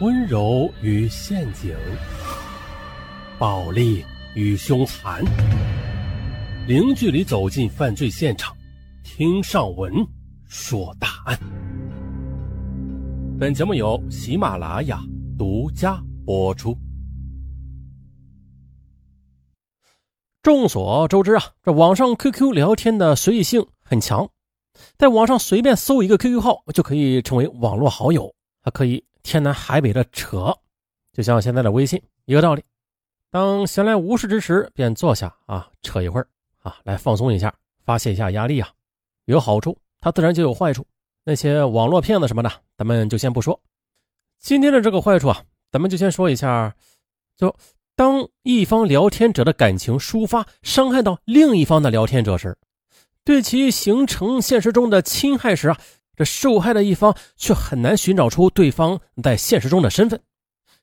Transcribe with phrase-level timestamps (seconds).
[0.00, 1.74] 温柔与陷阱，
[3.36, 4.04] 暴力
[4.36, 5.24] 与凶残，
[6.68, 8.56] 零距离走进犯罪现场，
[9.02, 9.92] 听上文
[10.46, 11.36] 说大案。
[13.40, 15.00] 本节目由喜马拉雅
[15.36, 16.78] 独家播出。
[20.44, 24.30] 众所周知啊，这网上 QQ 聊天的随意性很强，
[24.96, 29.04] 在网上随便搜一个 QQ 号就可以成为网络好友，还可以。
[29.28, 30.56] 天南海北的扯，
[31.12, 32.64] 就像现在的微信一个道理。
[33.30, 36.26] 当闲来无事之时，便坐下啊，扯一会儿
[36.62, 38.70] 啊，来放松一下，发泄一下压力啊。
[39.26, 40.82] 有好处，它自然就有坏处。
[41.24, 43.60] 那些网络骗子什么的，咱们就先不说。
[44.38, 46.74] 今天的这个坏处啊，咱们就先说一下。
[47.36, 47.54] 就
[47.94, 52.56] 当一方聊天者的感情抒发伤害到另一方的聊天者时，
[53.24, 55.78] 对其形成现实中的侵害时啊。
[56.18, 60.20] 这受害的一方却很难寻找出对方在现实中的身份，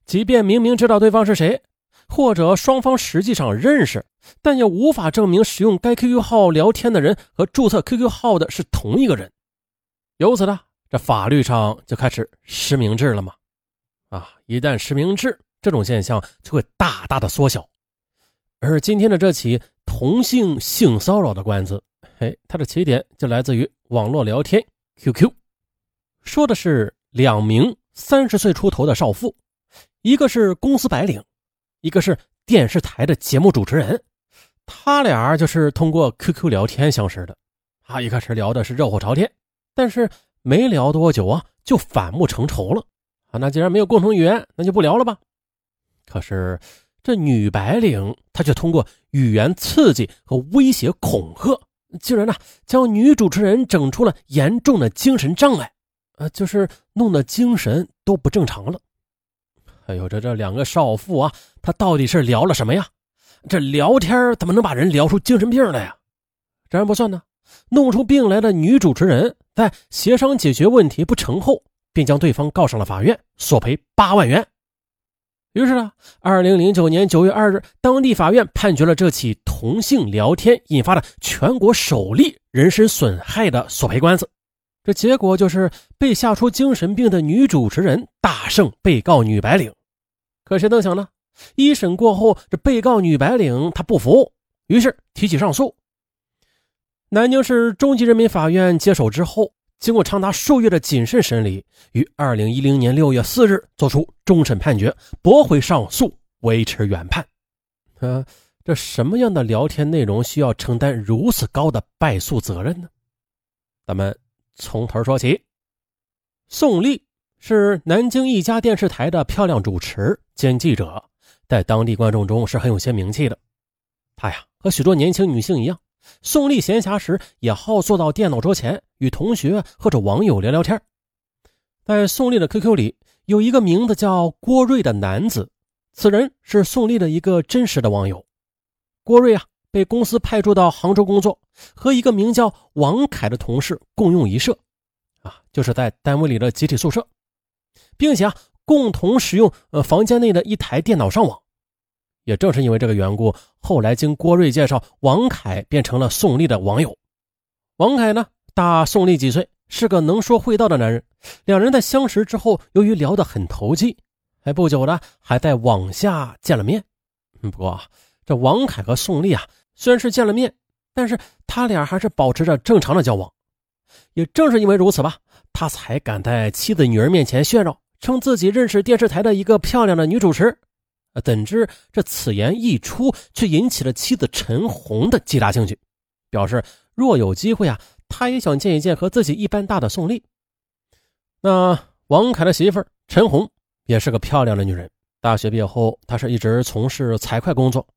[0.05, 1.61] 即便明明知道对方是谁，
[2.07, 4.05] 或者双方实际上认识，
[4.41, 9.29] 但也无法证明使用该 QQ 号聊天的人和注册 QQ 号的是同一个人。
[10.19, 10.57] 由此呢，
[10.89, 13.33] 这法律上就开始实名制了嘛？
[14.07, 17.67] 啊，一旦实名制，这种现象就会大大的缩小。
[18.61, 21.83] 而今天的这起同性性骚扰的官司，
[22.19, 24.65] 哎，它的起点就来自于网络聊天。
[24.97, 25.31] QQ
[26.23, 29.35] 说的是两名三十岁出头的少妇，
[30.01, 31.23] 一个是公司白领，
[31.81, 34.01] 一个是电视台的节目主持人。
[34.65, 37.37] 他俩就是通过 QQ 聊天相识的。
[37.83, 39.31] 啊，一开始聊的是热火朝天，
[39.73, 40.09] 但是
[40.41, 42.83] 没聊多久啊，就反目成仇了。
[43.27, 45.19] 啊，那既然没有共同语言，那就不聊了吧。
[46.07, 46.59] 可是
[47.03, 51.61] 这女白领她却通过语言刺激和威胁恐吓。
[51.99, 52.33] 竟然呢，
[52.65, 55.71] 将女主持人整出了严重的精神障碍，
[56.17, 58.79] 呃，就是弄得精神都不正常了。
[59.87, 62.87] 哎呦，这这两个少妇啊，她到底是聊了什么呀？
[63.47, 65.95] 这聊天怎么能把人聊出精神病来呀？
[66.69, 67.21] 这还不算呢，
[67.69, 71.61] 弄出病来的女主持人，在协商解决问题不成后，
[71.93, 74.45] 便将对方告上了法院，索赔八万元。
[75.55, 75.89] 于是呢，
[76.19, 84.29] 二零零九年九月二日，当地法院判决了这起同性聊天引发的全国首例人身损害的索赔官司。
[84.83, 89.73] 这结果就是被吓出精神病的女主持人大胜被告女白领。
[90.43, 91.07] 可谁能想呢？
[91.55, 94.33] 一审过后，这被告女白领她不服，
[94.67, 95.73] 于是提起上诉。
[97.07, 99.53] 南京市中级人民法院接手之后。
[99.79, 107.25] 经过长达数月的谨慎审理，于二零一零年六月四日作出终审判决，驳回上诉，维持原判。
[107.99, 108.25] 呃，
[108.63, 112.87] 这什么样的聊天内容需要承担如此高的败诉责任呢？
[113.85, 114.17] 咱们
[114.55, 115.39] 从头说起。
[116.47, 117.03] 宋丽
[117.37, 121.03] 是南京一家电视台的漂亮主持兼记者，
[121.47, 123.37] 在当地观众中是很有些名气的。
[124.15, 125.79] 她呀，和许多年轻女性一样。
[126.21, 130.81] 宋丽闲暇时也好坐到电脑桌前，与同学或者网友聊聊天。
[131.83, 135.51] 在宋丽的 QQ 里，有一个名字叫郭瑞的男子，
[135.93, 138.25] 此人是宋丽的一个真实的网友。
[139.03, 141.39] 郭瑞啊，被公司派驻到杭州工作，
[141.75, 144.57] 和一个名叫王凯的同事共用一舍，
[145.21, 147.07] 啊，就是在单位里的集体宿舍，
[147.97, 148.35] 并且啊，
[148.65, 151.39] 共同使用呃房间内的一台电脑上网。
[152.25, 156.95] 也正是因为这个缘故，后来经郭瑞介绍，王凯变成了宋丽的网友。
[157.77, 161.01] 王凯呢，大宋丽几岁，是个能说会道的男人。
[161.45, 163.95] 两人在相识之后，由于聊得很投机，
[164.41, 166.83] 还不久呢，还在网下见了面。
[167.41, 167.79] 不过，
[168.25, 169.43] 这王凯和宋丽啊，
[169.75, 170.51] 虽然是见了面，
[170.93, 173.31] 但是他俩还是保持着正常的交往。
[174.13, 175.15] 也正是因为如此吧，
[175.53, 180.57] 他才敢在妻子女儿面前炫耀，称自己认识电视台的一个漂亮的女主持。
[181.15, 185.75] 啊怎知这此言一出，却引起了妻子陈红的极大兴趣，
[186.29, 190.21] 表示若有机会啊，他也想见一见和自己一般大的宋丽。
[191.41, 193.49] 那王凯的媳妇陈红
[193.85, 194.89] 也是个漂亮的女人，
[195.21, 197.87] 大学毕业后，她是一直从事财会工作。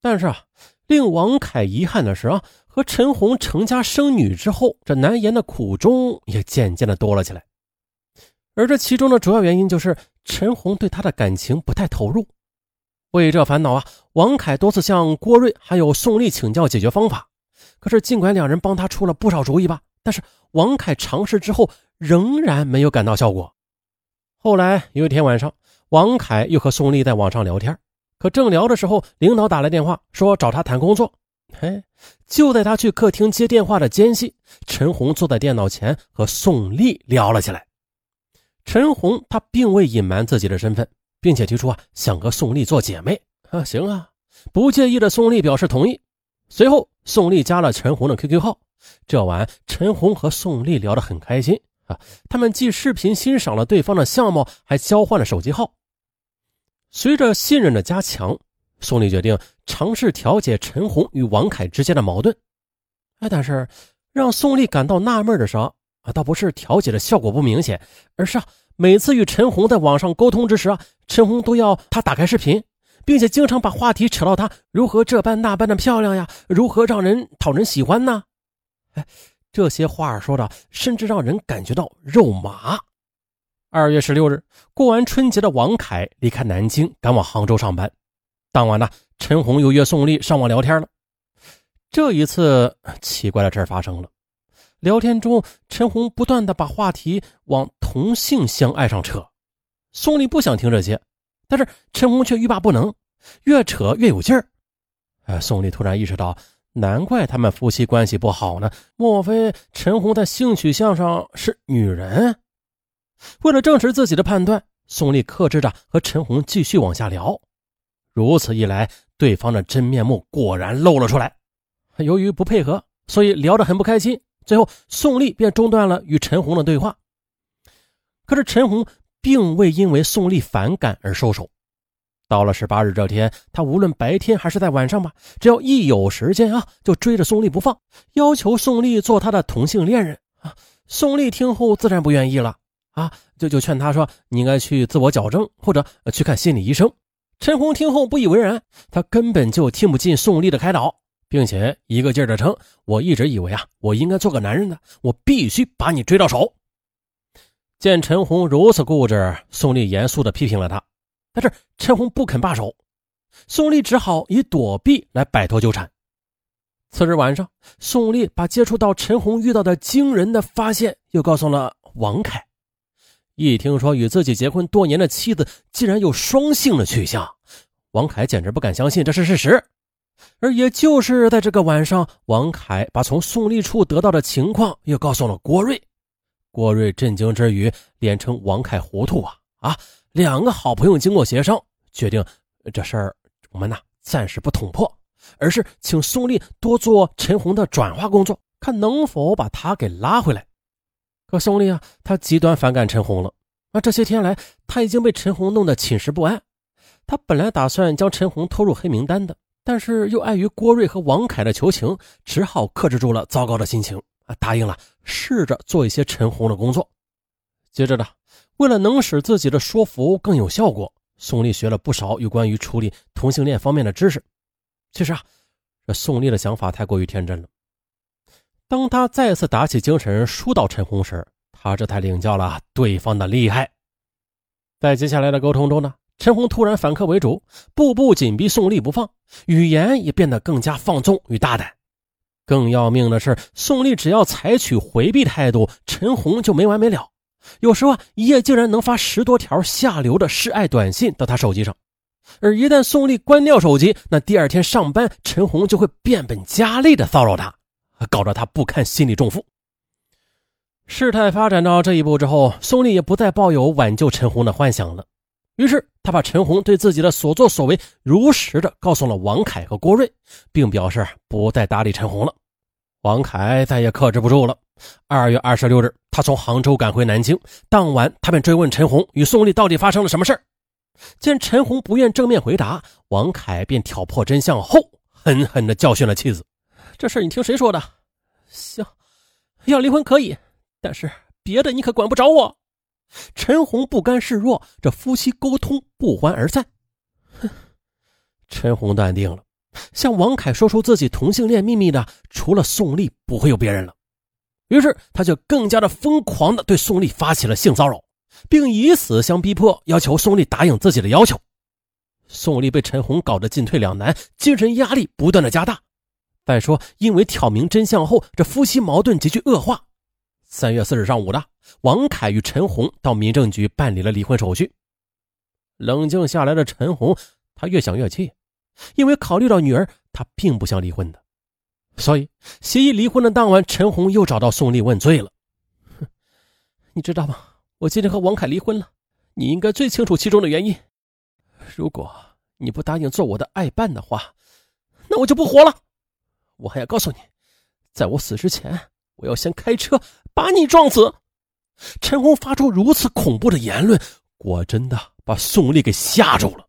[0.00, 0.44] 但是啊，
[0.86, 7.44] 令王凯遗憾的是啊，和陈红成家生女之后，这难言的苦衷也渐渐的多了起来。
[8.54, 12.26] 而这其中的主要原因就是陈红对他的感情不太投入。
[13.18, 17.28] 为这烦恼啊，王凯多次向郭瑞还有宋丽请教解决方法。
[17.80, 20.22] 可是，尽管两人帮他出了不少主意吧，但是
[20.52, 21.68] 王凯尝试之后
[21.98, 23.52] 仍然没有感到效果。
[24.36, 25.52] 后来有一天晚上，
[25.88, 27.76] 王凯又和宋丽在网上聊天，
[28.18, 31.12] 可正聊的时候，领导打来电话说找他谈工作。
[31.60, 31.82] 嘿，
[32.26, 34.34] 就在他去客厅接电话的间隙，
[34.66, 37.66] 陈红坐在电脑前和宋丽聊了起来。
[38.64, 40.86] 陈红她并未隐瞒自己的身份，
[41.20, 43.20] 并且提出啊想和宋丽做姐妹
[43.50, 44.08] 啊，行啊，
[44.52, 46.00] 不介意的宋丽表示同意。
[46.48, 48.58] 随后，宋丽加了陈红的 QQ 号。
[49.06, 51.98] 这晚，陈红和宋丽聊得很开心啊，
[52.28, 55.74] 他们既视频欣赏了对方的相貌，还交换了手机号。
[56.90, 58.38] 随着信任的加强，
[58.80, 59.36] 宋丽决定
[59.66, 62.34] 尝试调解陈红与王凯之间的矛盾。
[63.18, 63.68] 哎，但是
[64.12, 65.72] 让宋丽感到纳闷的是啊，
[66.14, 67.78] 倒不是调解的效果不明显，
[68.16, 72.62] 而是啊，每次与陈红在网上沟通之时啊，陈红都要他打开视频，
[73.04, 78.22] 并且经常把话题扯到他如何这般那般的漂亮呀，如何让人讨人喜欢呢？
[78.94, 79.04] 哎，
[79.50, 82.78] 这些话说的，甚至让人感觉到肉麻。
[83.70, 87.90] 二月十六日，过完春节的王凯离开南京，赶往杭州上班。
[88.52, 88.88] 当晚呢，
[89.18, 90.86] 陈红又约宋丽上网聊天了。
[91.90, 94.08] 这一次，奇怪的事发生了。
[94.80, 99.26] 聊天中，陈红不断的把话题往同性相爱上扯。
[99.92, 101.00] 宋丽不想听这些，
[101.46, 102.94] 但是陈红却欲罢不能，
[103.44, 104.46] 越扯越有劲儿。
[105.24, 106.36] 哎，宋丽突然意识到。
[106.74, 108.70] 难怪他们夫妻关系不好呢？
[108.94, 112.36] 莫非陈红在性取向上是女人？
[113.42, 117.40] 为了证实自己的判断，宋丽克制着和陈红继续往下聊。
[118.12, 121.34] 如此一来，对方的真面目果然露了出来。
[121.96, 124.20] 由于不配合，所以聊得很不开心。
[124.44, 126.96] 最后，宋丽便中断了与陈红的对话。
[128.24, 128.86] 可是陈红
[129.20, 131.48] 并未因为宋丽反感而收手。
[132.28, 137.78] 到了十八日这天，他无论白天还是在晚上吧，只要一有时间啊，就追着宋丽不放，
[138.12, 140.54] 要求宋丽做他的同性恋人啊。
[140.86, 142.56] 宋丽听后自然不愿意了
[142.92, 146.92] 啊，就就劝他说：“你应该去自我矫正，或者去看心理医生。”
[147.40, 148.60] 陈红听后不以为然，
[148.90, 150.94] 他根本就听不进宋丽的开导，
[151.30, 152.54] 并且一个劲儿的称
[152.84, 156.52] ：“我一直以为啊，我应该做个男人的，我必须把你追到手。”
[157.78, 160.82] 见陈红如此固执，宋丽严肃地批评了他。
[161.32, 162.74] 但是陈红不肯罢手，
[163.46, 165.88] 宋丽只好以躲避来摆脱纠缠。
[166.90, 167.48] 次日晚上，
[167.78, 172.44] 宋丽把接触到陈红遇到的惊人的发现又告诉了王凯。
[173.36, 177.28] 一听说与自己结婚多年的妻子竟然有双性的取向，
[177.92, 179.62] 王凯简直不敢相信这是事实。
[180.40, 185.80] 而也就是在这个晚上，王凯把从宋丽处得到的情况又告诉了郭瑞。
[186.58, 187.70] 郭瑞震惊之余，
[188.00, 189.78] 连称王凯糊涂啊啊！
[190.10, 191.56] 两个好朋友经过协商，
[191.92, 192.24] 决定
[192.74, 193.14] 这事儿
[193.52, 194.92] 我们呢暂时不捅破，
[195.38, 200.44] 而是请宋丽多做陈红的转化工作，看能否把他给拉回来。
[201.28, 203.32] 可宋丽啊，他极端反感陈红了。
[203.72, 206.42] 那这些天来，他已经被陈红弄得寝食不安。
[207.06, 213.96] 他本来打算将陈红拖入黑名单的，但是又碍于郭瑞和王凯的求情，只好克制住了糟糕的心情
[214.26, 214.76] 啊，答应了
[215.08, 216.88] 试着做一些陈红的工作。
[217.72, 218.06] 接着呢。
[218.58, 224.20] 为了能使自己的说服更有效果，宋丽学了不少有关于处理同性恋方面的知识。
[224.90, 225.22] 其实啊，
[225.86, 227.46] 这宋丽的想法太过于天真了。
[228.66, 233.70] 当他再次打起精神疏导陈红时，他这才领教了对方的厉害。
[234.80, 237.40] 在接下来的沟通中呢，陈红突然反客为主，
[237.76, 239.08] 步步紧逼宋丽不放，
[239.46, 241.77] 语言也变得更加放纵与大胆。
[242.48, 247.10] 更要命的是，宋丽只要采取回避态度，陈红就没完没了。
[247.60, 251.76] 有时候啊，一夜竟然能发十多条下流的示爱短信到他手机上，
[252.40, 257.54] 而一旦宋丽关掉手机，那第二天上班，陈红就会变本加厉的骚扰他，
[258.08, 259.44] 搞得他不堪心理重负。
[260.86, 265.04] 事态发展到这一步之后，宋丽也不再抱有挽救陈红的幻想了，
[265.58, 270.08] 于是他把陈红对自己的所作所为如实的告诉了王凯和郭瑞，
[270.52, 272.32] 并表示不再搭理陈红了。
[273.02, 274.56] 王凯再也克制不住了。
[275.08, 277.36] 二月二十六日，他从杭州赶回南京。
[277.68, 280.40] 当晚，他便追问陈红与宋丽到底发生了什么事
[281.18, 284.78] 见陈红不愿正面回答，王凯便挑破真相后，
[285.10, 286.44] 狠狠地教训了妻子
[286.96, 287.82] ：“这事你听谁说的？
[288.46, 288.86] 行，
[289.64, 290.36] 要离婚可以，
[290.80, 291.10] 但是
[291.42, 292.56] 别的你可管不着我。”
[293.34, 296.64] 陈红不甘示弱，这夫妻沟通不欢而散。
[297.40, 297.48] 哼，
[298.48, 299.42] 陈红淡定了。
[299.92, 303.94] 向王凯说出自己同性恋秘密的，除了宋丽，不会有别人了。
[304.68, 308.02] 于是，他就更加的疯狂的对宋丽发起了性骚扰，
[308.48, 311.38] 并以死相逼迫，要求宋丽答应自己的要求。
[312.26, 315.80] 宋丽被陈红搞得进退两难，精神压力不断的加大。
[316.44, 319.84] 再说，因为挑明真相后，这夫妻矛盾急剧恶化。
[320.50, 321.44] 三月四日上午的，
[321.82, 324.72] 王凯与陈红到民政局办理了离婚手续。
[325.76, 327.14] 冷静下来的陈红，
[327.54, 328.32] 他越想越气。
[328.94, 331.22] 因为考虑到女儿，他并不想离婚的，
[331.98, 332.30] 所以
[332.62, 335.30] 协议离婚的当晚，陈红又找到宋丽问罪了。
[335.98, 336.06] 哼，
[336.94, 337.36] 你知道吗？
[337.76, 338.90] 我今天和王凯离婚了，
[339.34, 340.74] 你应该最清楚其中的原因。
[341.76, 342.10] 如果
[342.56, 344.34] 你不答应做我的爱伴的话，
[345.08, 345.76] 那我就不活了。
[346.56, 347.18] 我还要告诉你，
[347.92, 348.80] 在我死之前，
[349.18, 350.00] 我要先开车
[350.34, 351.14] 把你撞死。
[352.00, 354.00] 陈红发出如此恐怖的言论，
[354.36, 356.67] 果真的把宋丽给吓住了。